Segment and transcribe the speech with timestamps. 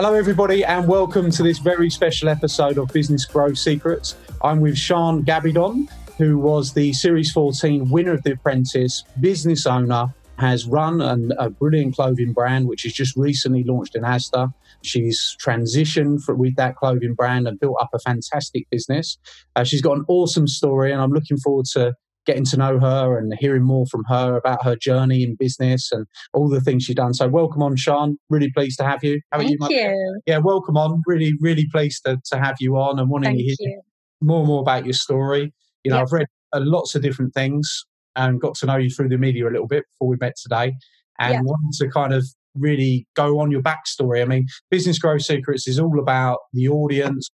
[0.00, 4.14] Hello, everybody, and welcome to this very special episode of Business Growth Secrets.
[4.44, 10.14] I'm with Sian Gabbidon, who was the Series 14 winner of The Apprentice, business owner,
[10.38, 14.54] has run an, a brilliant clothing brand, which has just recently launched in Asda.
[14.82, 19.18] She's transitioned for, with that clothing brand and built up a fantastic business.
[19.56, 21.96] Uh, she's got an awesome story, and I'm looking forward to
[22.28, 26.06] getting to know her and hearing more from her about her journey in business and
[26.34, 27.14] all the things she's done.
[27.14, 28.18] So welcome on, Sian.
[28.28, 29.22] Really pleased to have you.
[29.32, 29.66] How are Thank you?
[29.70, 30.20] you.
[30.26, 31.02] Yeah, welcome on.
[31.06, 33.80] Really, really pleased to, to have you on and wanting Thank to hear you.
[34.20, 35.54] more and more about your story.
[35.84, 36.06] You know, yep.
[36.06, 39.48] I've read uh, lots of different things and got to know you through the media
[39.48, 40.74] a little bit before we met today
[41.18, 41.42] and yep.
[41.44, 44.20] wanted to kind of really go on your backstory.
[44.20, 47.30] I mean, Business Growth Secrets is all about the audience,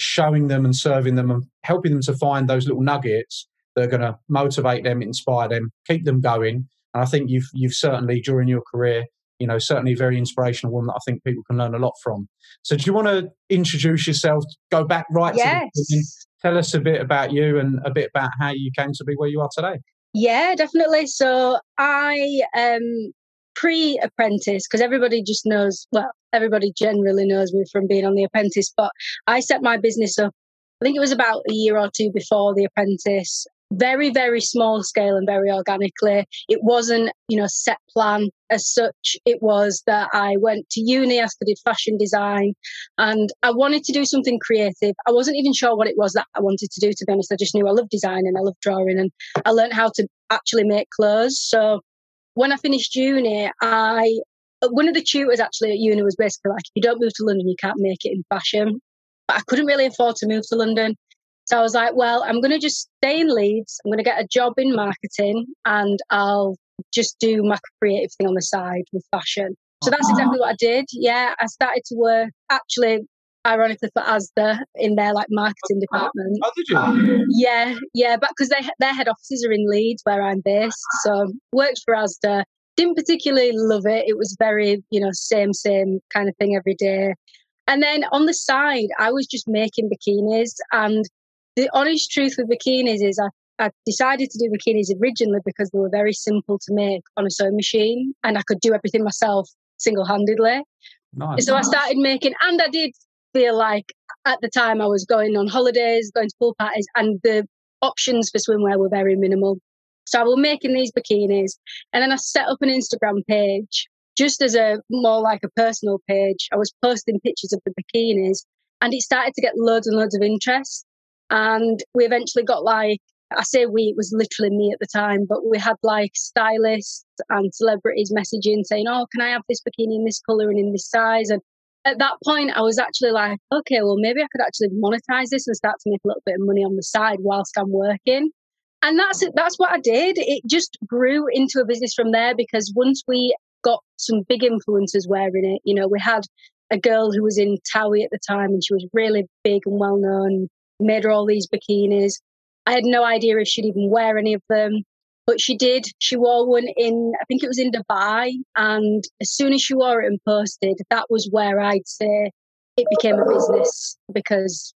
[0.00, 3.46] showing them and serving them and helping them to find those little nuggets
[3.78, 6.68] that are going to motivate them, inspire them, keep them going.
[6.94, 9.04] And I think you've you've certainly during your career,
[9.38, 11.94] you know, certainly a very inspirational one that I think people can learn a lot
[12.02, 12.28] from.
[12.62, 14.44] So, do you want to introduce yourself?
[14.70, 15.68] Go back right yes.
[15.74, 16.04] to the.
[16.40, 19.14] Tell us a bit about you and a bit about how you came to be
[19.16, 19.80] where you are today.
[20.14, 21.06] Yeah, definitely.
[21.08, 23.12] So I um
[23.58, 28.22] pre apprentice because everybody just knows well everybody generally knows me from being on the
[28.22, 28.92] apprentice but
[29.26, 30.32] i set my business up
[30.80, 34.82] i think it was about a year or two before the apprentice very very small
[34.82, 36.26] scale and very organically.
[36.48, 39.16] It wasn't you know set plan as such.
[39.24, 42.54] It was that i went to uni i studied fashion design
[42.96, 44.94] and i wanted to do something creative.
[45.06, 47.32] I wasn't even sure what it was that i wanted to do to be honest.
[47.32, 49.10] I just knew i love design and i love drawing and
[49.44, 51.38] i learned how to actually make clothes.
[51.40, 51.80] So
[52.34, 54.18] when i finished uni i
[54.70, 57.24] one of the tutors actually at uni was basically like if you don't move to
[57.24, 58.80] london you can't make it in fashion.
[59.26, 60.96] But i couldn't really afford to move to london
[61.48, 63.80] so I was like, well, I'm going to just stay in Leeds.
[63.82, 66.56] I'm going to get a job in marketing and I'll
[66.92, 69.54] just do my creative thing on the side with fashion.
[69.82, 70.84] So that's exactly what I did.
[70.92, 72.98] Yeah, I started to work actually,
[73.46, 76.38] ironically, for Asda in their like marketing oh, department.
[76.44, 77.26] Oh, did you?
[77.30, 80.76] Yeah, yeah, but because they their head offices are in Leeds, where I'm based.
[81.02, 82.44] So worked for Asda.
[82.76, 84.04] Didn't particularly love it.
[84.06, 87.14] It was very, you know, same same kind of thing every day.
[87.66, 91.04] And then on the side, I was just making bikinis and
[91.58, 95.78] the honest truth with bikinis is I, I decided to do bikinis originally because they
[95.80, 99.48] were very simple to make on a sewing machine and I could do everything myself
[99.76, 100.62] single handedly.
[101.14, 101.46] Nice.
[101.46, 102.92] So I started making, and I did
[103.32, 103.92] feel like
[104.24, 107.44] at the time I was going on holidays, going to pool parties, and the
[107.82, 109.58] options for swimwear were very minimal.
[110.06, 111.52] So I was making these bikinis,
[111.92, 115.98] and then I set up an Instagram page just as a more like a personal
[116.08, 116.48] page.
[116.52, 118.44] I was posting pictures of the bikinis,
[118.80, 120.84] and it started to get loads and loads of interest.
[121.30, 123.00] And we eventually got like,
[123.36, 127.04] I say we, it was literally me at the time, but we had like stylists
[127.28, 130.72] and celebrities messaging saying, Oh, can I have this bikini in this color and in
[130.72, 131.28] this size?
[131.28, 131.42] And
[131.84, 135.46] at that point, I was actually like, okay, well, maybe I could actually monetize this
[135.46, 138.30] and start to make a little bit of money on the side whilst I'm working.
[138.82, 139.32] And that's it.
[139.34, 140.16] That's what I did.
[140.18, 145.08] It just grew into a business from there because once we got some big influencers
[145.08, 146.22] wearing it, you know, we had
[146.70, 149.80] a girl who was in Towie at the time and she was really big and
[149.80, 150.48] well known
[150.80, 152.14] made her all these bikinis.
[152.66, 154.82] I had no idea if she'd even wear any of them,
[155.26, 155.86] but she did.
[155.98, 158.32] She wore one in, I think it was in Dubai.
[158.56, 162.30] And as soon as she wore it and posted, that was where I'd say
[162.76, 164.74] it became a business because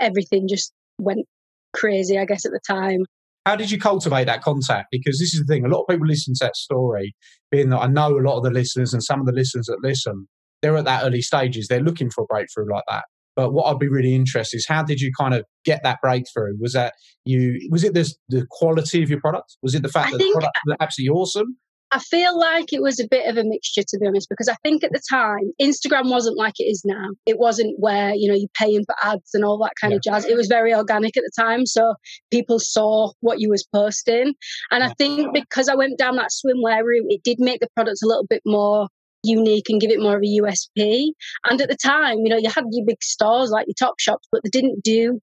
[0.00, 1.26] everything just went
[1.72, 3.04] crazy, I guess, at the time.
[3.46, 4.88] How did you cultivate that contact?
[4.92, 7.14] Because this is the thing, a lot of people listen to that story,
[7.50, 9.78] being that I know a lot of the listeners and some of the listeners that
[9.82, 10.28] listen,
[10.60, 11.66] they're at that early stages.
[11.66, 13.04] They're looking for a breakthrough like that.
[13.34, 16.56] But what I'd be really interested is how did you kind of get that breakthrough?
[16.60, 16.94] Was that
[17.24, 17.68] you?
[17.70, 19.56] Was it the the quality of your product?
[19.62, 21.56] Was it the fact I that the product was absolutely awesome?
[21.94, 24.56] I feel like it was a bit of a mixture, to be honest, because I
[24.62, 27.08] think at the time, Instagram wasn't like it is now.
[27.26, 29.96] It wasn't where, you know, you're paying for ads and all that kind yeah.
[29.96, 30.24] of jazz.
[30.24, 31.66] It was very organic at the time.
[31.66, 31.94] So
[32.30, 34.32] people saw what you was posting.
[34.70, 37.98] And I think because I went down that swimwear route, it did make the product
[38.02, 38.88] a little bit more
[39.22, 41.12] unique and give it more of a USP.
[41.44, 44.26] And at the time, you know, you had your big stores like your top shops,
[44.30, 45.20] but they didn't do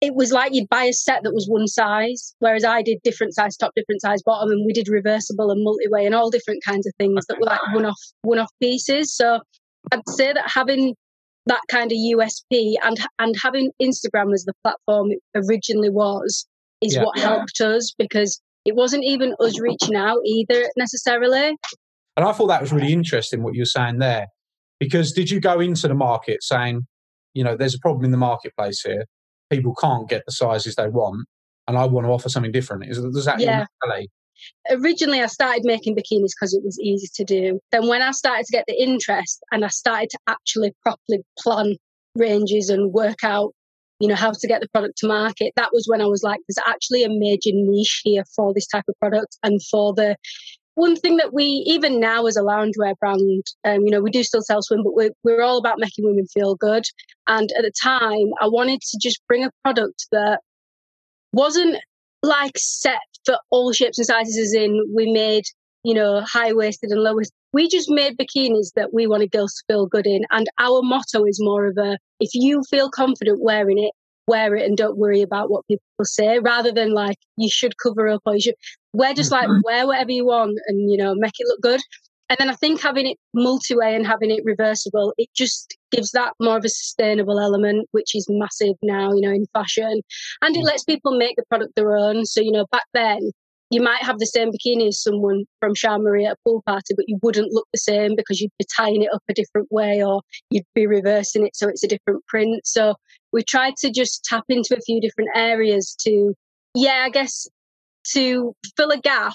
[0.00, 3.34] it was like you'd buy a set that was one size, whereas I did different
[3.34, 6.86] size top, different size bottom, and we did reversible and multi-way and all different kinds
[6.86, 9.14] of things that were like one-off, one-off pieces.
[9.14, 9.40] So
[9.92, 10.94] I'd say that having
[11.46, 16.46] that kind of USP and and having Instagram as the platform it originally was
[16.82, 17.04] is yeah.
[17.04, 21.56] what helped us because it wasn't even us reaching out either necessarily.
[22.16, 24.26] And I thought that was really interesting what you were saying there,
[24.80, 26.86] because did you go into the market saying,
[27.34, 29.04] you know, there's a problem in the marketplace here
[29.50, 31.26] people can't get the sizes they want,
[31.66, 32.84] and I want to offer something different.
[32.88, 33.66] Is, is that yeah.
[34.70, 37.58] Originally, I started making bikinis because it was easy to do.
[37.72, 41.76] Then, when I started to get the interest and I started to actually properly plan
[42.14, 43.52] ranges and work out,
[43.98, 46.40] you know, how to get the product to market, that was when I was like,
[46.48, 50.16] there's actually a major niche here for this type of product and for the
[50.76, 54.22] one thing that we even now as a loungewear brand, um, you know, we do
[54.22, 56.84] still sell swim, but we're we're all about making women feel good.
[57.26, 60.40] And at the time, I wanted to just bring a product that
[61.32, 61.78] wasn't
[62.22, 64.36] like set for all shapes and sizes.
[64.36, 65.44] As in, we made
[65.82, 67.32] you know high waisted and low waisted.
[67.54, 70.24] We just made bikinis that we wanted girls to feel good in.
[70.30, 73.92] And our motto is more of a: if you feel confident wearing it,
[74.26, 78.08] wear it and don't worry about what people say rather than like you should cover
[78.08, 78.54] up or you should
[78.96, 79.60] wear just like mm-hmm.
[79.64, 81.80] wear whatever you want and you know make it look good
[82.28, 86.32] and then i think having it multi-way and having it reversible it just gives that
[86.40, 90.00] more of a sustainable element which is massive now you know in fashion
[90.42, 93.30] and it lets people make the product their own so you know back then
[93.70, 97.08] you might have the same bikini as someone from Marie at a pool party, but
[97.08, 100.22] you wouldn't look the same because you'd be tying it up a different way or
[100.50, 102.64] you'd be reversing it so it's a different print.
[102.64, 102.94] So
[103.32, 106.34] we tried to just tap into a few different areas to,
[106.74, 107.48] yeah, I guess
[108.12, 109.34] to fill a gap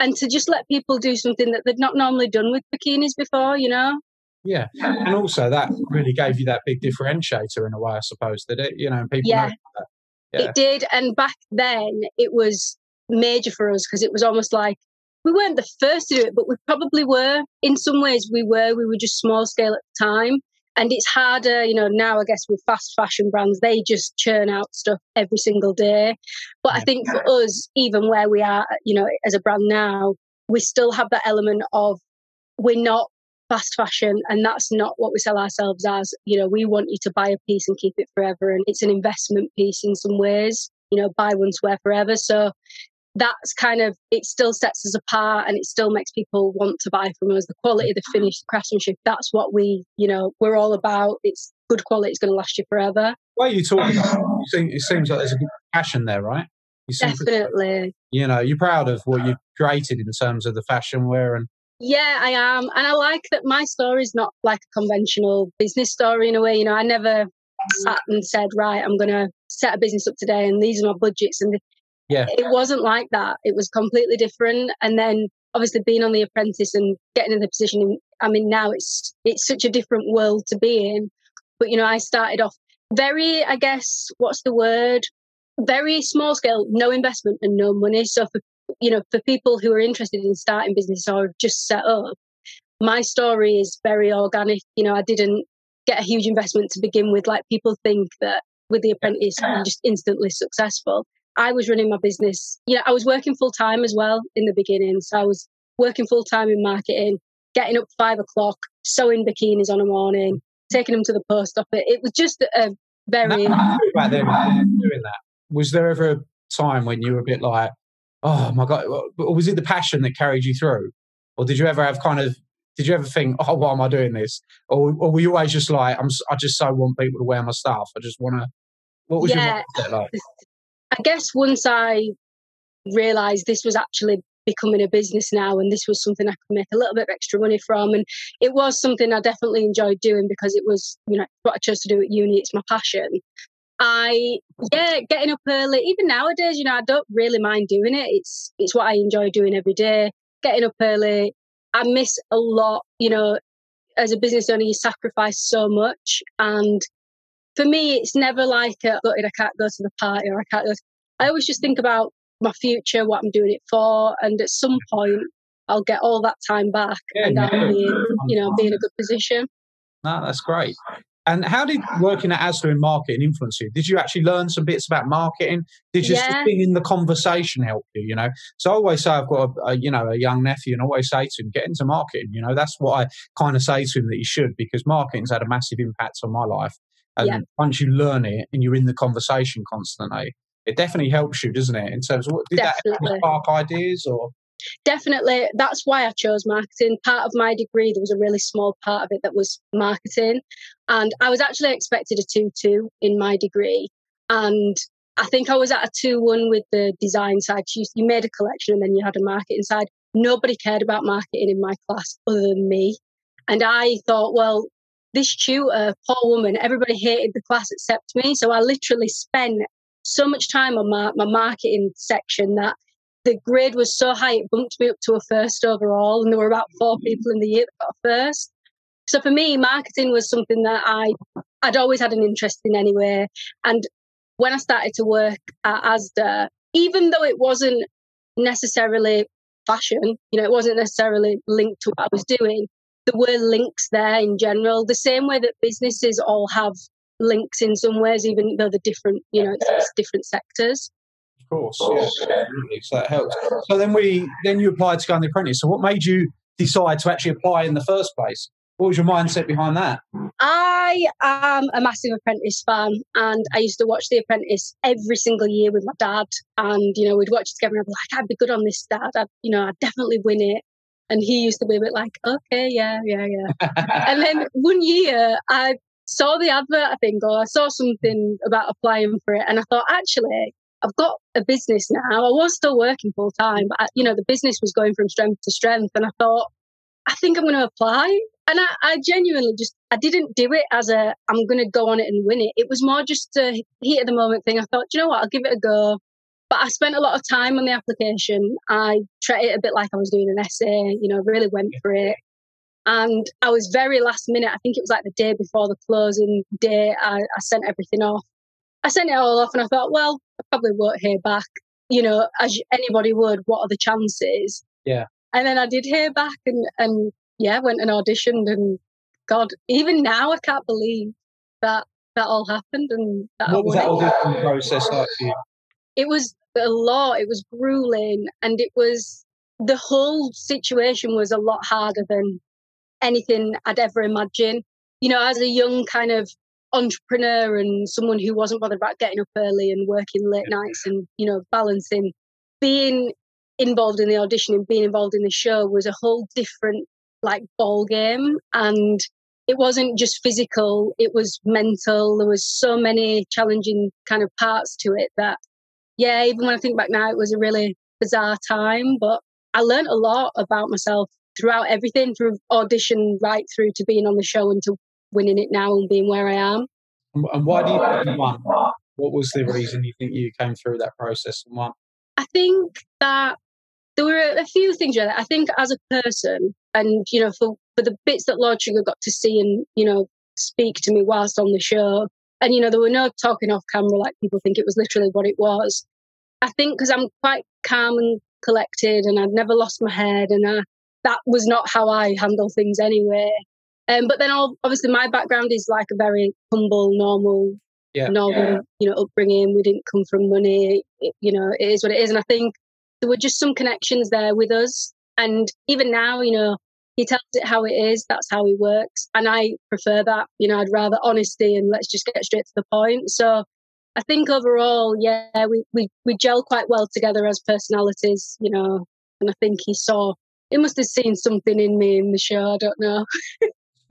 [0.00, 3.56] and to just let people do something that they'd not normally done with bikinis before,
[3.56, 3.98] you know?
[4.44, 8.44] Yeah, and also that really gave you that big differentiator in a way, I suppose.
[8.48, 9.50] That it, you know, people yeah.
[10.32, 10.40] yeah.
[10.40, 12.78] It did, and back then it was
[13.08, 14.78] major for us because it was almost like
[15.24, 17.42] we weren't the first to do it, but we probably were.
[17.62, 18.74] In some ways, we were.
[18.74, 20.38] We were just small scale at the time.
[20.78, 24.48] And it's harder, you know, now I guess with fast fashion brands, they just churn
[24.48, 26.16] out stuff every single day.
[26.62, 30.14] But I think for us, even where we are, you know, as a brand now,
[30.48, 31.98] we still have that element of
[32.58, 33.08] we're not
[33.48, 36.14] fast fashion and that's not what we sell ourselves as.
[36.26, 38.52] You know, we want you to buy a piece and keep it forever.
[38.52, 42.14] And it's an investment piece in some ways, you know, buy once, wear forever.
[42.14, 42.52] So
[43.18, 46.90] that's kind of it still sets us apart and it still makes people want to
[46.90, 47.46] buy from us.
[47.46, 51.18] The quality the finish the craftsmanship that's what we you know we're all about.
[51.24, 53.14] It's good quality it's going to last you forever.
[53.36, 56.46] Well you talk you think it seems like there's a good passion there right?
[57.00, 57.94] Definitely.
[58.10, 61.48] You know you're proud of what you've created in terms of the fashion wear and
[61.80, 62.64] yeah i am.
[62.74, 66.40] And i like that my story is not like a conventional business story in a
[66.40, 66.56] way.
[66.56, 67.28] You know i never mm.
[67.82, 70.88] sat and said right i'm going to set a business up today and these are
[70.88, 71.58] my budgets and
[72.08, 72.26] yeah.
[72.28, 73.36] It wasn't like that.
[73.44, 74.70] It was completely different.
[74.82, 78.70] And then obviously being on the apprentice and getting in the position I mean now
[78.70, 81.10] it's it's such a different world to be in.
[81.58, 82.54] But you know, I started off
[82.94, 85.04] very, I guess, what's the word?
[85.60, 88.04] Very small scale, no investment and no money.
[88.04, 88.40] So for
[88.80, 92.14] you know, for people who are interested in starting business or just set up,
[92.80, 94.60] my story is very organic.
[94.76, 95.46] You know, I didn't
[95.86, 97.26] get a huge investment to begin with.
[97.26, 101.06] Like people think that with the apprentice, I'm just instantly successful.
[101.38, 102.60] I was running my business.
[102.66, 105.00] Yeah, I was working full time as well in the beginning.
[105.00, 107.18] So I was working full time in marketing,
[107.54, 110.40] getting up five o'clock, sewing bikinis on a morning,
[110.70, 111.84] taking them to the post office.
[111.86, 112.70] It was just a
[113.08, 113.46] very.
[113.46, 113.78] About
[114.10, 115.18] them doing that,
[115.48, 116.16] was there ever a
[116.54, 117.70] time when you were a bit like,
[118.24, 120.90] oh my god, or was it the passion that carried you through,
[121.36, 122.36] or did you ever have kind of?
[122.76, 124.40] Did you ever think, oh, why am I doing this?
[124.68, 127.42] Or, or were you always just like, I'm, I just so want people to wear
[127.42, 127.90] my stuff.
[127.96, 128.46] I just want to.
[129.08, 129.64] What was yeah.
[129.76, 130.10] your mindset like?
[130.90, 132.10] I guess once I
[132.94, 136.66] realized this was actually becoming a business now and this was something I could make
[136.72, 138.04] a little bit of extra money from and
[138.40, 141.80] it was something I definitely enjoyed doing because it was you know what I chose
[141.80, 143.08] to do at uni it's my passion.
[143.78, 144.38] I
[144.72, 148.52] yeah getting up early even nowadays you know I don't really mind doing it it's
[148.58, 150.10] it's what I enjoy doing every day.
[150.42, 151.34] Getting up early
[151.74, 153.38] I miss a lot you know
[153.98, 156.80] as a business owner you sacrifice so much and
[157.58, 160.64] for me, it's never like, uh, I can't go to the party or I can't
[160.64, 160.72] go.
[160.72, 160.80] To...
[161.18, 164.14] I always just think about my future, what I'm doing it for.
[164.22, 165.22] And at some point,
[165.66, 168.72] I'll get all that time back yeah, and I'll be in, you know, be in
[168.72, 169.48] a good position.
[170.04, 170.76] No, that's great.
[171.26, 173.70] And how did working at Asda in marketing influence you?
[173.74, 175.64] Did you actually learn some bits about marketing?
[175.92, 176.44] Did just yeah.
[176.44, 178.02] being in the conversation help you?
[178.06, 180.72] You know, so I always say I've got a, a, you know a young nephew,
[180.72, 182.28] and I always say to him, get into marketing.
[182.30, 185.30] You know, that's what I kind of say to him that he should because marketing's
[185.30, 186.74] had a massive impact on my life.
[187.18, 187.38] And yeah.
[187.58, 190.34] once you learn it and you're in the conversation constantly,
[190.66, 191.92] it definitely helps you, doesn't it?
[191.92, 193.08] In terms of what did definitely.
[193.10, 194.30] that spark ideas or?
[194.84, 195.48] Definitely.
[195.54, 196.98] That's why I chose marketing.
[197.04, 200.40] Part of my degree, there was a really small part of it that was marketing.
[200.88, 203.88] And I was actually expected a 2 2 in my degree.
[204.28, 204.76] And
[205.16, 207.64] I think I was at a 2 1 with the design side.
[207.74, 209.86] You, you made a collection and then you had a marketing side.
[210.14, 212.98] Nobody cared about marketing in my class other than me.
[213.48, 214.66] And I thought, well,
[215.14, 218.34] this tutor, poor woman, everybody hated the class except me.
[218.34, 219.62] So I literally spent
[220.02, 222.76] so much time on my, my marketing section that
[223.24, 226.38] the grade was so high it bumped me up to a first overall, and there
[226.38, 228.52] were about four people in the year that got a first.
[229.06, 231.12] So for me, marketing was something that I
[231.62, 233.26] I'd always had an interest in anyway.
[233.64, 233.82] And
[234.36, 237.84] when I started to work at ASDA, even though it wasn't
[238.36, 239.26] necessarily
[239.66, 242.66] fashion, you know, it wasn't necessarily linked to what I was doing,
[243.08, 244.84] there were links there in general.
[244.84, 246.74] The same way that businesses all have
[247.20, 250.90] links in some ways, even though they're different, you know, it's, it's different sectors
[251.40, 252.80] Of course, yeah, absolutely.
[252.82, 253.36] So that helps.
[253.70, 255.60] So then we then you applied to go on the apprentice.
[255.60, 258.50] So what made you decide to actually apply in the first place?
[258.76, 260.00] What was your mindset behind that?
[260.40, 265.48] I am a massive Apprentice fan, and I used to watch The Apprentice every single
[265.48, 266.26] year with my dad.
[266.58, 268.64] And you know, we'd watch it together, and I'd be like, "I'd be good on
[268.64, 269.10] this, Dad.
[269.16, 270.62] I'd, you know, I'd definitely win it."
[271.10, 274.82] And he used to be a bit like, "Okay, yeah, yeah, yeah." and then one
[274.82, 275.74] year, I
[276.04, 279.62] saw the advert, I think, or I saw something about applying for it, and I
[279.70, 282.26] thought, actually, I've got a business now.
[282.26, 285.08] I was still working full time, but I, you know, the business was going from
[285.08, 285.90] strength to strength.
[285.94, 286.46] And I thought,
[287.06, 288.20] I think I'm going to apply.
[288.48, 291.88] And I, I, genuinely just, I didn't do it as a, I'm going to go
[291.88, 292.52] on it and win it.
[292.56, 294.58] It was more just a heat of the moment thing.
[294.58, 295.98] I thought, you know what, I'll give it a go.
[296.50, 298.56] But I spent a lot of time on the application.
[298.68, 301.74] I treated it a bit like I was doing an essay, you know, really went
[301.82, 302.16] for it.
[302.86, 304.48] And I was very last minute.
[304.48, 306.94] I think it was like the day before the closing day.
[306.98, 308.24] I, I sent everything off.
[308.82, 311.44] I sent it all off and I thought, well, I probably won't hear back.
[311.90, 314.64] You know, as anybody would, what are the chances?
[314.86, 315.04] Yeah.
[315.34, 318.78] And then I did hear back and, and yeah, went and auditioned and
[319.26, 321.12] God, even now I can't believe
[321.60, 321.86] that
[322.16, 325.34] that all happened and that what was that audition process like for you?
[325.98, 327.20] It was a lot.
[327.20, 329.24] It was grueling and it was
[329.58, 332.40] the whole situation was a lot harder than
[333.02, 334.62] anything I'd ever imagined.
[335.00, 336.30] You know, as a young kind of
[336.72, 341.08] entrepreneur and someone who wasn't bothered about getting up early and working late nights and
[341.16, 342.12] you know balancing
[342.60, 343.12] being
[343.58, 346.86] involved in the audition and being involved in the show was a whole different
[347.22, 349.00] like ball game and
[349.46, 354.76] it wasn't just physical it was mental there was so many challenging kind of parts
[354.76, 355.38] to it that
[355.98, 359.20] yeah even when i think back now it was a really bizarre time but
[359.52, 364.16] i learned a lot about myself throughout everything from audition right through to being on
[364.16, 364.76] the show and to
[365.12, 366.66] winning it now and being where I am.
[367.14, 368.42] And why do you think you won?
[368.96, 371.72] What was the reason you think you came through that process and won?
[372.16, 373.36] I think that
[373.96, 375.12] there were a few things there.
[375.16, 378.82] I think as a person, and you know, for for the bits that Lord Sugar
[378.82, 382.08] got to see and you know speak to me whilst on the show,
[382.40, 384.58] and you know, there were no talking off camera like people think.
[384.58, 385.86] It was literally what it was.
[386.40, 390.48] I think because I'm quite calm and collected, and I'd never lost my head, and
[390.48, 390.62] I,
[391.04, 393.30] that was not how I handle things anyway.
[393.88, 397.54] Um, but then obviously my background is like a very humble, normal,
[397.94, 398.58] yeah, normal, yeah.
[398.80, 399.54] you know, upbringing.
[399.54, 400.82] We didn't come from money.
[401.00, 402.10] It, you know, it is what it is.
[402.10, 402.54] And I think
[403.00, 404.92] there were just some connections there with us.
[405.16, 406.58] And even now, you know,
[406.98, 408.04] he tells it how it is.
[408.08, 409.08] That's how he works.
[409.14, 410.26] And I prefer that.
[410.38, 413.08] You know, I'd rather honesty and let's just get straight to the point.
[413.08, 413.44] So
[413.94, 418.84] I think overall, yeah, we, we, we gel quite well together as personalities, you know,
[419.20, 420.14] and I think he saw,
[420.50, 422.54] he must have seen something in me in the show.
[422.54, 423.06] I don't know.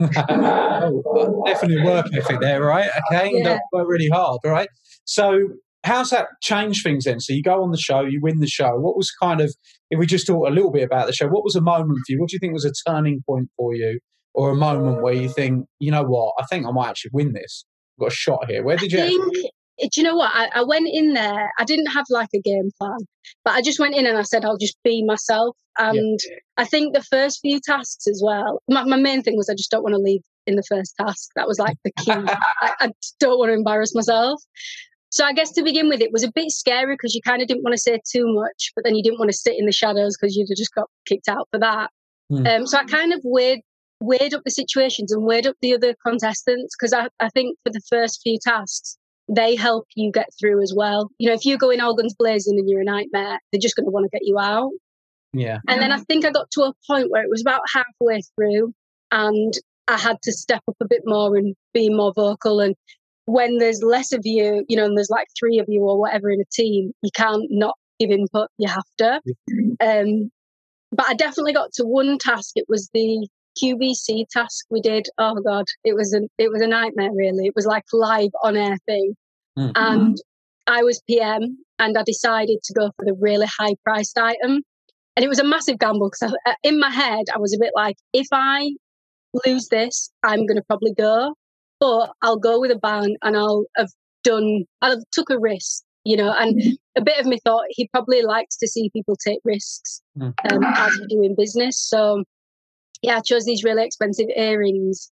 [0.00, 2.90] oh, definitely work ethic there, right?
[3.10, 3.58] Okay, yeah.
[3.72, 4.68] work really hard, right.
[5.06, 5.48] So,
[5.84, 7.20] how's that changed things then?
[7.20, 8.76] So, you go on the show, you win the show.
[8.76, 9.54] What was kind of,
[9.90, 12.12] if we just talk a little bit about the show, what was a moment for
[12.12, 12.20] you?
[12.20, 14.00] What do you think was a turning point for you,
[14.34, 17.32] or a moment where you think, you know what, I think I might actually win
[17.32, 17.64] this?
[17.96, 18.62] I've got a shot here.
[18.62, 19.00] Where did you?
[19.00, 20.30] I think, do you know what?
[20.34, 21.52] I, I, went in there.
[21.58, 22.98] I didn't have like a game plan,
[23.44, 25.56] but I just went in and I said, I'll just be myself.
[25.78, 26.36] And yeah.
[26.56, 29.70] I think the first few tasks as well, my, my, main thing was I just
[29.70, 31.30] don't want to leave in the first task.
[31.36, 32.10] That was like the key.
[32.60, 34.42] I, I don't want to embarrass myself.
[35.10, 37.48] So I guess to begin with, it was a bit scary because you kind of
[37.48, 39.72] didn't want to say too much, but then you didn't want to sit in the
[39.72, 41.90] shadows because you'd have just got kicked out for that.
[42.30, 42.46] Mm.
[42.46, 43.60] Um, so I kind of weighed,
[44.00, 47.72] weighed up the situations and weighed up the other contestants because I, I think for
[47.72, 48.98] the first few tasks,
[49.28, 51.10] they help you get through as well.
[51.18, 53.76] You know, if you go in all guns blazing and you're a nightmare, they're just
[53.76, 54.70] going to want to get you out.
[55.32, 55.58] Yeah.
[55.68, 58.72] And then I think I got to a point where it was about halfway through
[59.10, 59.52] and
[59.86, 62.60] I had to step up a bit more and be more vocal.
[62.60, 62.74] And
[63.28, 66.30] when there's less of you, you know, and there's like three of you or whatever
[66.30, 68.48] in a team, you can't not give input.
[68.56, 69.20] You have to.
[69.80, 70.30] Um,
[70.90, 72.52] but I definitely got to one task.
[72.56, 73.28] It was the
[73.62, 75.06] QVC task we did.
[75.18, 77.10] Oh God, it was a it was a nightmare.
[77.14, 79.14] Really, it was like live on air thing,
[79.58, 79.70] mm-hmm.
[79.76, 80.16] and
[80.66, 84.62] I was PM, and I decided to go for the really high priced item,
[85.16, 87.96] and it was a massive gamble because in my head I was a bit like,
[88.14, 88.70] if I
[89.46, 91.34] lose this, I'm going to probably go,
[91.80, 93.90] but I'll go with a bang, and I'll have
[94.24, 94.64] done.
[94.82, 95.82] I'll took a risk.
[96.04, 96.70] You know, and mm-hmm.
[96.96, 100.32] a bit of me thought he probably likes to see people take risks mm.
[100.50, 101.78] um, as you do in business.
[101.78, 102.24] So
[103.02, 105.10] yeah, I chose these really expensive earrings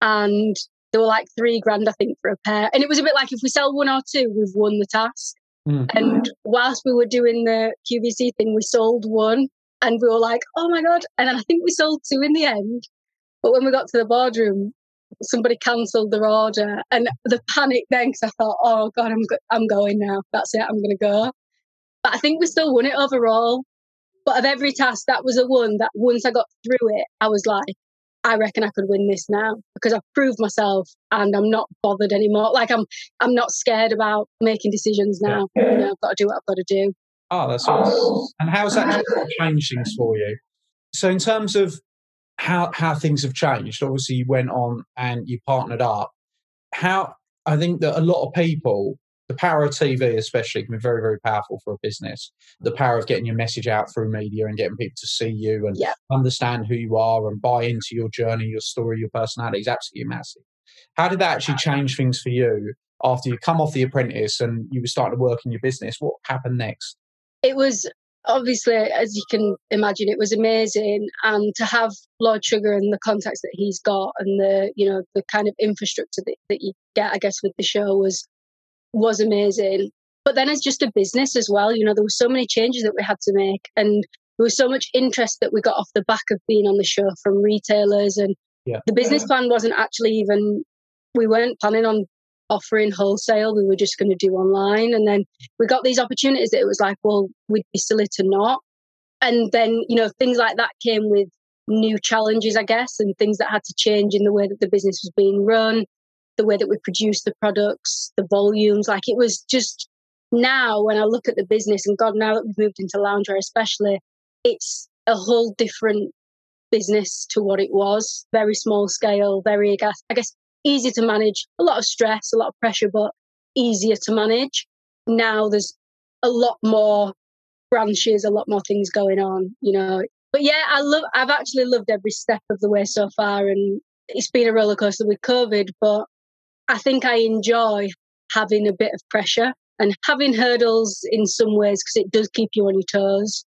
[0.00, 0.56] and
[0.92, 2.70] they were like three grand, I think, for a pair.
[2.72, 4.86] And it was a bit like if we sell one or two, we've won the
[4.86, 5.34] task.
[5.66, 5.88] Mm.
[5.94, 9.48] And whilst we were doing the QVC thing, we sold one
[9.80, 11.02] and we were like, oh my God.
[11.16, 12.82] And then I think we sold two in the end.
[13.42, 14.72] But when we got to the boardroom,
[15.22, 19.38] somebody cancelled their order and the panic then because I thought, oh God, I'm, go-
[19.50, 20.22] I'm going now.
[20.32, 20.62] That's it.
[20.62, 21.32] I'm going to go.
[22.02, 23.62] But I think we still won it overall.
[24.24, 27.28] But of every task, that was a one that once I got through it, I
[27.28, 27.74] was like,
[28.24, 32.12] I reckon I could win this now because I've proved myself and I'm not bothered
[32.12, 32.52] anymore.
[32.52, 32.84] Like I'm,
[33.18, 35.48] I'm not scared about making decisions now.
[35.56, 35.72] Yeah.
[35.72, 36.92] You know, I've got to do what I've got to do.
[37.32, 38.28] Oh, that's awesome.
[38.38, 39.02] And how's that
[39.40, 40.36] changed things for you?
[40.94, 41.80] So, in terms of
[42.36, 46.10] how how things have changed, obviously you went on and you partnered up.
[46.74, 47.14] How
[47.46, 48.96] I think that a lot of people
[49.32, 52.32] the power of TV, especially, can be very, very powerful for a business.
[52.60, 55.66] The power of getting your message out through media and getting people to see you
[55.66, 55.94] and yeah.
[56.10, 60.08] understand who you are and buy into your journey, your story, your personality is absolutely
[60.08, 60.42] massive.
[60.96, 62.74] How did that actually change things for you
[63.04, 65.96] after you come off the apprentice and you were starting to work in your business?
[65.98, 66.96] What happened next?
[67.42, 67.90] It was
[68.26, 71.08] obviously, as you can imagine, it was amazing.
[71.22, 75.02] And to have Lord Sugar and the contacts that he's got and the, you know,
[75.14, 78.26] the kind of infrastructure that, that you get, I guess, with the show was
[78.92, 79.90] was amazing.
[80.24, 82.82] But then as just a business as well, you know, there were so many changes
[82.82, 84.04] that we had to make and
[84.38, 86.84] there was so much interest that we got off the back of being on the
[86.84, 88.80] show from retailers and yeah.
[88.86, 90.62] the business plan wasn't actually even
[91.14, 92.06] we weren't planning on
[92.50, 95.24] offering wholesale we were just going to do online and then
[95.58, 98.60] we got these opportunities that it was like well we'd be silly to not
[99.20, 101.28] and then you know things like that came with
[101.68, 104.68] new challenges i guess and things that had to change in the way that the
[104.68, 105.84] business was being run
[106.36, 108.88] the way that we produced the products, the volumes.
[108.88, 109.88] Like it was just
[110.30, 113.38] now when I look at the business and God, now that we've moved into loungewear,
[113.38, 114.00] especially,
[114.44, 116.12] it's a whole different
[116.70, 118.26] business to what it was.
[118.32, 119.76] Very small scale, very,
[120.10, 123.12] I guess easy to manage, a lot of stress, a lot of pressure, but
[123.54, 124.66] easier to manage.
[125.06, 125.76] Now there's
[126.22, 127.12] a lot more
[127.70, 130.02] branches, a lot more things going on, you know.
[130.32, 133.48] But yeah, I love, I've actually loved every step of the way so far.
[133.48, 136.06] And it's been a roller coaster with COVID, but
[136.68, 137.88] I think I enjoy
[138.32, 142.50] having a bit of pressure and having hurdles in some ways because it does keep
[142.54, 143.44] you on your toes.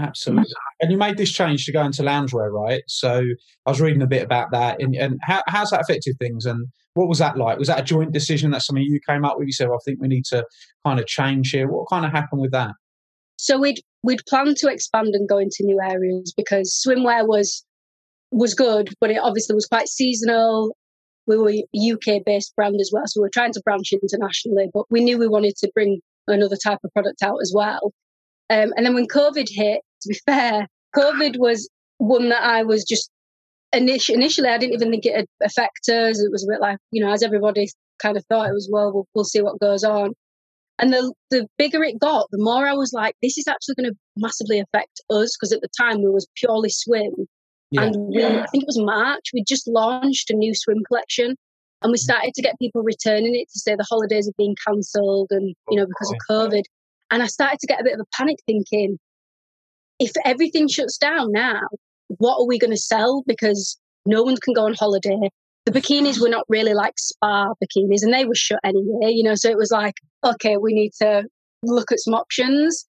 [0.00, 0.52] Absolutely.
[0.80, 2.82] And you made this change to go into loungewear, right?
[2.88, 3.22] So
[3.64, 4.82] I was reading a bit about that.
[4.82, 6.46] And, and how, how's that affected things?
[6.46, 7.58] And what was that like?
[7.58, 9.46] Was that a joint decision that some of you came up with?
[9.46, 10.44] You said, well, I think we need to
[10.84, 11.68] kind of change here.
[11.68, 12.72] What kind of happened with that?
[13.36, 17.64] So we'd we'd planned to expand and go into new areas because swimwear was
[18.30, 20.72] was good, but it obviously was quite seasonal
[21.26, 23.04] we were a UK based brand as well.
[23.06, 26.56] So we were trying to branch internationally, but we knew we wanted to bring another
[26.56, 27.92] type of product out as well.
[28.50, 32.84] Um, and then when COVID hit, to be fair, COVID was one that I was
[32.84, 33.10] just
[33.72, 36.20] initially, initially I didn't even think it would affect us.
[36.20, 37.68] It was a bit like, you know, as everybody
[38.00, 40.12] kind of thought it was, well, we'll, we'll see what goes on.
[40.78, 43.90] And the, the bigger it got, the more I was like, this is actually going
[43.90, 47.26] to massively affect us because at the time we was purely swim
[47.74, 47.82] yeah.
[47.82, 51.34] And we, I think it was March, we just launched a new swim collection
[51.82, 52.02] and we mm.
[52.02, 55.76] started to get people returning it to say the holidays are being cancelled and, you
[55.76, 56.62] know, because of COVID.
[57.10, 58.98] And I started to get a bit of a panic thinking,
[59.98, 61.60] if everything shuts down now,
[62.18, 63.22] what are we going to sell?
[63.26, 65.30] Because no one can go on holiday.
[65.66, 69.34] The bikinis were not really like spa bikinis and they were shut anyway, you know,
[69.34, 71.24] so it was like, okay, we need to
[71.62, 72.86] look at some options.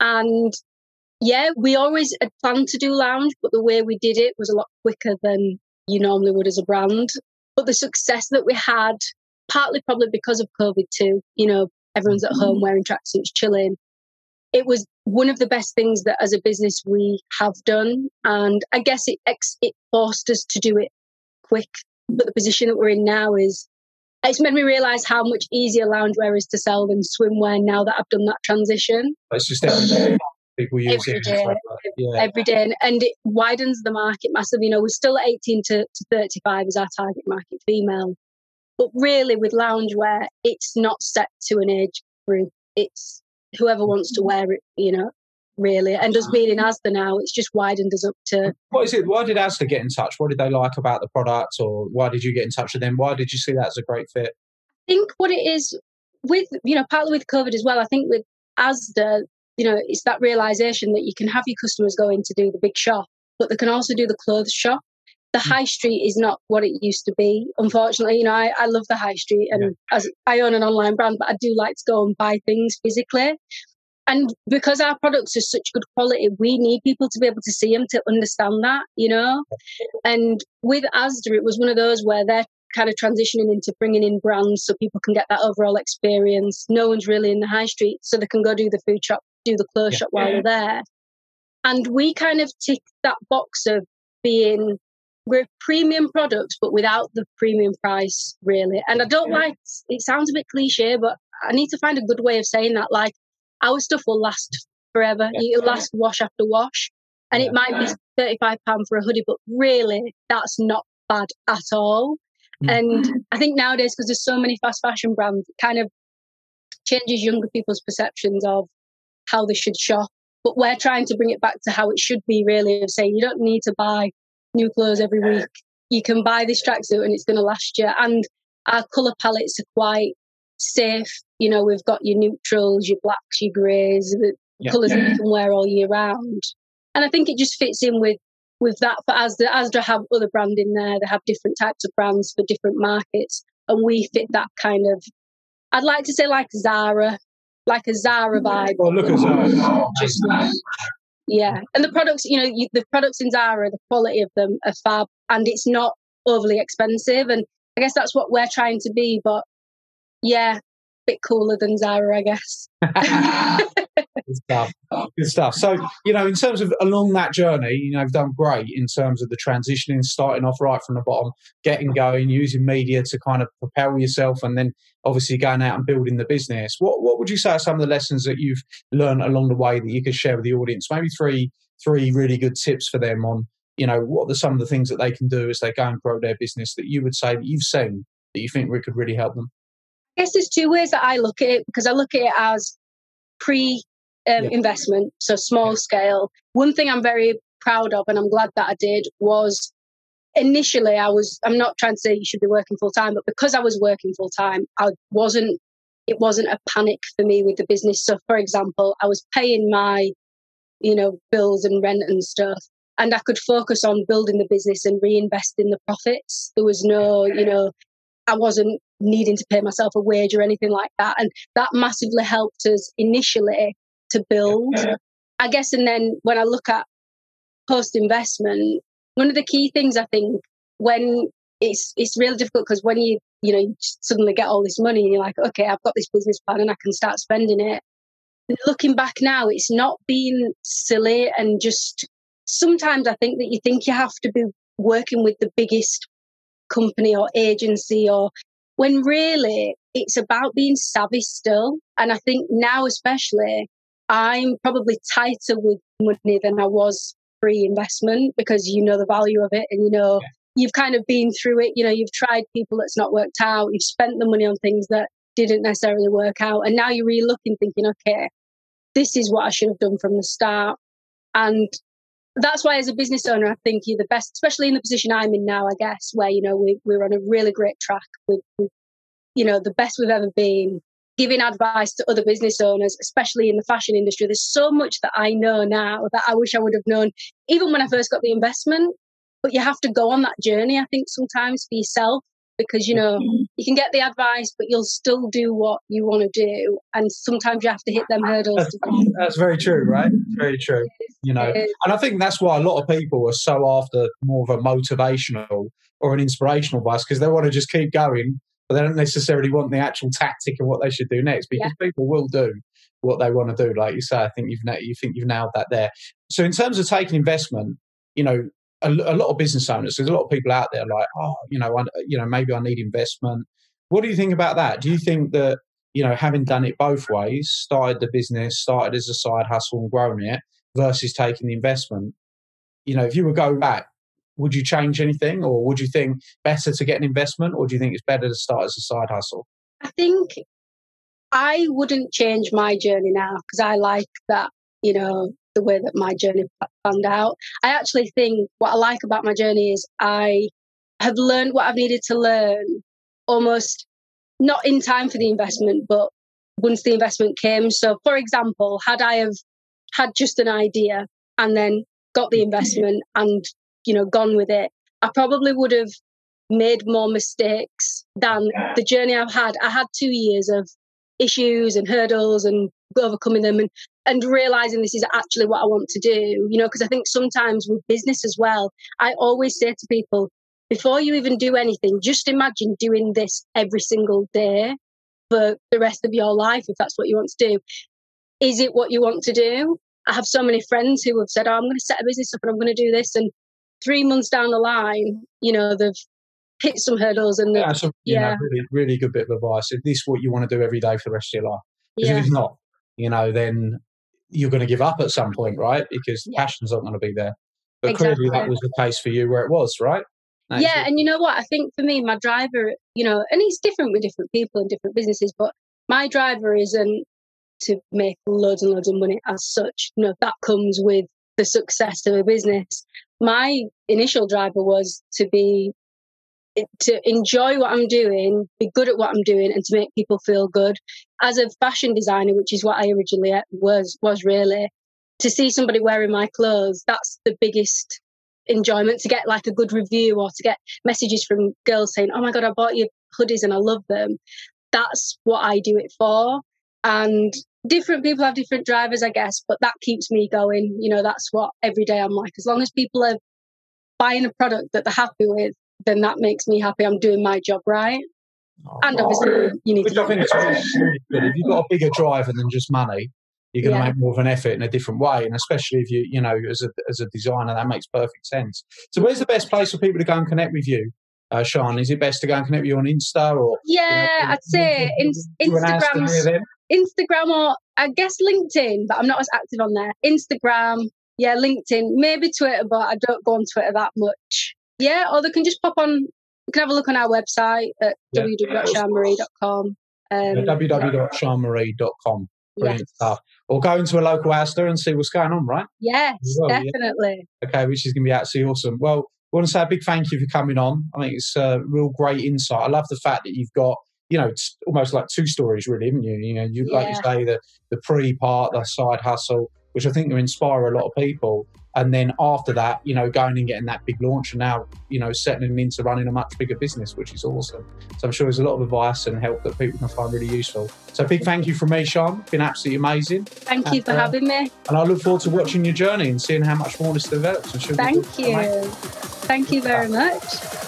[0.00, 0.52] And
[1.20, 4.48] yeah, we always had planned to do lounge, but the way we did it was
[4.48, 7.08] a lot quicker than you normally would as a brand.
[7.56, 8.96] But the success that we had,
[9.50, 12.62] partly probably because of COVID too, you know, everyone's at home mm-hmm.
[12.62, 13.76] wearing tracksuits, chilling.
[14.52, 18.08] It was one of the best things that as a business we have done.
[18.24, 19.18] And I guess it,
[19.62, 20.90] it forced us to do it
[21.42, 21.68] quick.
[22.08, 23.68] But the position that we're in now is,
[24.24, 27.94] it's made me realize how much easier loungewear is to sell than swimwear now that
[27.98, 29.14] I've done that transition.
[29.30, 30.18] It's just every day
[30.58, 31.24] people use every it.
[31.24, 31.56] Day, like
[31.96, 32.22] yeah.
[32.22, 32.74] Every day.
[32.82, 34.66] And it widens the market massively.
[34.66, 38.14] You know, we're still at 18 to, to 35 as our target market female.
[38.76, 42.50] But really, with loungewear, it's not set to an age group.
[42.76, 43.22] It's
[43.56, 43.88] whoever mm.
[43.88, 45.10] wants to wear it, you know,
[45.56, 45.94] really.
[45.94, 48.54] And us being in Asda now, it's just widened us up to.
[48.70, 49.06] What is it?
[49.06, 50.16] Why did Asda get in touch?
[50.18, 52.82] What did they like about the product, or why did you get in touch with
[52.82, 52.96] them?
[52.96, 54.30] Why did you see that as a great fit?
[54.88, 55.78] I think what it is
[56.22, 58.22] with, you know, partly with COVID as well, I think with
[58.58, 59.22] Asda,
[59.56, 62.50] you know, it's that realization that you can have your customers go in to do
[62.50, 63.06] the big shop,
[63.38, 64.80] but they can also do the clothes shop
[65.38, 67.46] the high street is not what it used to be.
[67.58, 69.96] Unfortunately, you know, I, I love the high street and yeah.
[69.96, 72.76] as I own an online brand, but I do like to go and buy things
[72.82, 73.34] physically.
[74.06, 77.52] And because our products are such good quality, we need people to be able to
[77.52, 79.44] see them to understand that, you know.
[80.02, 84.02] And with Asda, it was one of those where they're kind of transitioning into bringing
[84.02, 86.64] in brands so people can get that overall experience.
[86.70, 89.20] No one's really in the high street, so they can go do the food shop,
[89.44, 89.98] do the clothes yeah.
[89.98, 90.82] shop while they're there.
[91.64, 93.84] And we kind of tick that box of
[94.22, 94.78] being
[95.28, 98.82] we're premium products, but without the premium price, really.
[98.88, 99.54] And I don't like
[99.88, 102.74] it sounds a bit cliche, but I need to find a good way of saying
[102.74, 102.88] that.
[102.90, 103.12] Like
[103.62, 105.30] our stuff will last forever.
[105.34, 106.90] It'll last wash after wash.
[107.30, 108.56] And it might be £35
[108.88, 112.16] for a hoodie, but really that's not bad at all.
[112.64, 112.78] Mm.
[112.78, 115.90] And I think nowadays, because there's so many fast fashion brands, it kind of
[116.86, 118.66] changes younger people's perceptions of
[119.26, 120.08] how they should shop.
[120.42, 123.14] But we're trying to bring it back to how it should be, really, of saying
[123.14, 124.10] you don't need to buy
[124.58, 125.48] new clothes every week.
[125.88, 127.88] You can buy this tracksuit and it's going to last you.
[127.98, 128.24] And
[128.66, 130.12] our colour palettes are quite
[130.58, 131.10] safe.
[131.38, 134.72] You know, we've got your neutrals, your blacks, your greys, the yep.
[134.72, 136.42] colours that you can wear all year round.
[136.94, 138.18] And I think it just fits in with
[138.60, 138.96] with that.
[139.06, 140.98] For Asda, Asda have other brand in there.
[141.00, 145.02] They have different types of brands for different markets, and we fit that kind of.
[145.70, 147.18] I'd like to say like Zara,
[147.66, 148.74] like a Zara vibe.
[148.78, 149.48] Well, look at Zara.
[150.00, 150.20] Just
[151.28, 151.64] yeah, mm.
[151.74, 154.72] and the products, you know, you, the products in Zara, the quality of them are
[154.84, 155.92] fab, and it's not
[156.26, 157.28] overly expensive.
[157.28, 157.44] And
[157.76, 159.20] I guess that's what we're trying to be.
[159.22, 159.44] But
[160.22, 160.58] yeah,
[161.06, 162.68] bit cooler than Zara, I guess.
[164.28, 164.72] Good stuff.
[165.16, 165.54] Good stuff.
[165.54, 168.84] So, you know, in terms of along that journey, you know, you've done great in
[168.86, 171.32] terms of the transitioning, starting off right from the bottom,
[171.64, 174.72] getting going, using media to kind of propel yourself, and then
[175.04, 176.76] obviously going out and building the business.
[176.78, 178.62] What What would you say are some of the lessons that you've
[178.92, 180.88] learned along the way that you could share with the audience?
[180.90, 181.50] Maybe three
[181.82, 183.46] three really good tips for them on,
[183.78, 185.84] you know, what are some of the things that they can do as they go
[185.84, 188.82] and grow their business that you would say that you've seen that you think we
[188.82, 189.48] could really help them?
[190.18, 192.32] I guess there's two ways that I look at it because I look at it
[192.36, 192.76] as
[193.40, 193.82] pre
[194.28, 194.50] um, yeah.
[194.50, 196.30] investment, so small scale.
[196.52, 199.72] One thing I'm very proud of, and I'm glad that I did, was
[200.34, 201.38] initially I was.
[201.44, 203.78] I'm not trying to say you should be working full time, but because I was
[203.80, 205.58] working full time, I wasn't.
[206.06, 208.02] It wasn't a panic for me with the business.
[208.02, 210.10] So, for example, I was paying my,
[210.80, 212.58] you know, bills and rent and stuff,
[212.98, 216.52] and I could focus on building the business and reinvesting the profits.
[216.56, 217.72] There was no, you know,
[218.26, 221.16] I wasn't needing to pay myself a wage or anything like that.
[221.18, 223.76] And that massively helped us initially
[224.10, 224.74] to build.
[225.38, 226.84] I guess, and then when I look at
[227.68, 228.82] post investment,
[229.14, 230.40] one of the key things I think
[230.78, 231.28] when
[231.60, 235.02] it's it's really difficult because when you you know you suddenly get all this money
[235.02, 237.82] and you're like, okay, I've got this business plan and I can start spending it.
[238.66, 242.08] Looking back now, it's not being silly and just
[242.46, 244.44] sometimes I think that you think you have to be
[244.78, 246.08] working with the biggest
[246.72, 248.30] company or agency or
[248.76, 251.78] when really it's about being savvy still.
[251.98, 253.68] And I think now, especially,
[254.08, 259.42] I'm probably tighter with money than I was pre investment because you know the value
[259.42, 260.28] of it and you know yeah.
[260.56, 261.72] you've kind of been through it.
[261.76, 264.86] You know, you've tried people that's not worked out, you've spent the money on things
[264.88, 266.62] that didn't necessarily work out.
[266.62, 268.28] And now you're really looking, thinking, okay,
[268.94, 270.78] this is what I should have done from the start.
[271.34, 271.68] And
[272.34, 275.12] that's why, as a business owner, I think you're the best, especially in the position
[275.12, 278.08] I'm in now, I guess, where, you know, we, we're on a really great track
[278.26, 278.70] with, with
[279.34, 280.80] you know, the best we've ever been
[281.18, 284.26] giving advice to other business owners, especially in the fashion industry.
[284.26, 287.10] There's so much that I know now that I wish I would have known,
[287.48, 288.96] even when I first got the investment.
[289.40, 292.24] But you have to go on that journey, I think, sometimes for yourself,
[292.56, 293.42] because, you know, mm-hmm.
[293.56, 296.78] you can get the advice, but you'll still do what you want to do.
[296.92, 298.56] And sometimes you have to hit them hurdles.
[298.56, 298.76] That's,
[299.16, 300.10] that's very true, right?
[300.36, 300.84] Very true.
[301.22, 304.44] You know, and I think that's why a lot of people are so after more
[304.48, 305.68] of a motivational
[306.00, 309.50] or an inspirational bus because they want to just keep going but they don't necessarily
[309.50, 311.86] want the actual tactic of what they should do next because yeah.
[311.86, 312.52] people will do
[313.00, 313.72] what they want to do.
[313.78, 315.90] Like you say, I think you've you think you've nailed that there.
[316.30, 317.78] So in terms of taking investment,
[318.14, 318.48] you know,
[318.82, 321.34] a, a lot of business owners, there's a lot of people out there like, oh,
[321.50, 323.46] you know, I, you know, maybe I need investment.
[323.88, 324.80] What do you think about that?
[324.80, 325.58] Do you think that
[325.94, 329.80] you know, having done it both ways, started the business, started as a side hustle
[329.80, 330.40] and grown it,
[330.76, 332.14] versus taking the investment,
[332.84, 333.86] you know, if you were going back,
[334.38, 337.74] would you change anything, or would you think better to get an investment, or do
[337.74, 339.46] you think it's better to start as a side hustle?
[339.82, 340.30] I think
[341.32, 344.50] I wouldn't change my journey now because I like that,
[344.82, 346.44] you know, the way that my journey
[346.84, 347.36] panned out.
[347.62, 350.48] I actually think what I like about my journey is I
[351.00, 352.64] have learned what I've needed to learn
[353.26, 353.86] almost
[354.40, 356.08] not in time for the investment, but
[356.58, 357.70] once the investment came.
[357.70, 359.34] So, for example, had I have
[359.94, 362.44] had just an idea and then got the mm-hmm.
[362.44, 363.44] investment and
[363.84, 364.70] you know gone with it,
[365.02, 365.90] I probably would have
[366.50, 369.54] made more mistakes than the journey I've had.
[369.62, 370.68] I had two years of
[371.18, 373.70] issues and hurdles and overcoming them and
[374.06, 376.48] and realizing this is actually what I want to do.
[376.50, 380.30] You know, because I think sometimes with business as well, I always say to people,
[380.70, 384.76] before you even do anything, just imagine doing this every single day
[385.30, 387.58] for the rest of your life, if that's what you want to do.
[388.40, 389.78] Is it what you want to do?
[390.06, 392.32] I have so many friends who have said, Oh, I'm going to set a business
[392.32, 393.14] up and I'm going to do this.
[393.14, 393.30] And
[393.84, 395.92] three months down the line, you know, they've
[396.60, 398.30] hit some hurdles and yeah, so, yeah.
[398.30, 399.68] Know, really, really good bit of advice.
[399.70, 401.50] If this is what you want to do every day for the rest of your
[401.50, 401.60] life,
[401.96, 402.16] because yeah.
[402.16, 402.54] if it's not,
[402.96, 403.78] you know, then
[404.30, 405.86] you're going to give up at some point, right?
[405.90, 406.40] Because the yeah.
[406.40, 407.34] passion's not going to be there.
[407.80, 408.16] But exactly.
[408.16, 410.02] clearly, that was the case for you where it was, right?
[410.50, 411.38] Yeah, and you know what?
[411.38, 414.70] I think for me, my driver, you know, and it's different with different people and
[414.70, 415.52] different businesses, but
[415.88, 417.04] my driver isn't
[417.62, 419.92] to make loads and loads of money as such.
[419.96, 421.04] You know, that comes with
[421.36, 422.66] the success of a business.
[423.20, 425.72] My initial driver was to be
[426.80, 430.18] to enjoy what I'm doing, be good at what I'm doing, and to make people
[430.18, 430.76] feel good.
[431.22, 434.68] As a fashion designer, which is what I originally was was really,
[435.20, 438.00] to see somebody wearing my clothes, that's the biggest
[438.46, 442.20] enjoyment to get like a good review or to get messages from girls saying, Oh
[442.20, 444.16] my God, I bought your hoodies and I love them.
[444.72, 446.40] That's what I do it for.
[446.84, 447.32] And
[447.68, 450.76] different people have different drivers, I guess, but that keeps me going.
[450.80, 452.32] You know, that's what every day I'm like.
[452.38, 453.16] As long as people are
[453.98, 455.54] buying a product that they're happy with,
[455.86, 456.84] then that makes me happy.
[456.84, 458.02] I'm doing my job right.
[458.66, 460.02] Oh, and obviously, you need Which to.
[460.02, 461.24] I think it's really good.
[461.24, 463.10] If you've got a bigger driver than just money,
[463.52, 463.92] you're going to yeah.
[463.92, 465.24] make more of an effort in a different way.
[465.24, 468.64] And especially if you, you know, as a, as a designer, that makes perfect sense.
[468.92, 470.90] So, where's the best place for people to go and connect with you?
[471.30, 473.58] Uh, Sian, is it best to go and connect with you on Insta or?
[473.64, 479.20] Yeah, you know, I'd say in, Instagram, Instagram or I guess LinkedIn, but I'm not
[479.20, 479.92] as active on there.
[480.04, 484.54] Instagram, yeah, LinkedIn, maybe Twitter, but I don't go on Twitter that much.
[484.78, 485.90] Yeah, or they can just pop on.
[485.90, 488.22] You can have a look on our website at yeah.
[488.22, 489.66] www.sianmarie.com.
[490.10, 490.44] Um, yeah.
[492.56, 492.94] Brilliant yes.
[492.94, 493.18] stuff.
[493.48, 495.66] Or go into a local Asda and see what's going on, right?
[495.80, 497.26] Yes, well, definitely.
[497.42, 497.48] Yeah?
[497.48, 498.78] Okay, which is going to be absolutely awesome.
[498.80, 500.84] Well, I want to say a big thank you for coming on.
[500.94, 502.62] I think it's a real great insight.
[502.62, 503.76] I love the fact that you've got,
[504.10, 506.16] you know, it's almost like two stories, really, haven't you?
[506.16, 506.78] You know, you yeah.
[506.78, 507.40] like you say the
[507.70, 511.46] the pre part, the side hustle, which I think will inspire a lot of people
[511.78, 514.98] and then after that, you know, going and getting that big launch and now, you
[514.98, 517.64] know, settling into running a much bigger business, which is awesome.
[517.98, 520.26] So I'm sure there's a lot of advice and help that people can find really
[520.26, 520.68] useful.
[520.92, 522.24] So big thank you from me, Sian.
[522.32, 523.26] Been absolutely amazing.
[523.26, 524.50] Thank and, you for uh, having me.
[524.68, 527.52] And I look forward to watching your journey and seeing how much more this develops.
[527.52, 528.62] Thank you.
[529.28, 530.67] Thank you very much.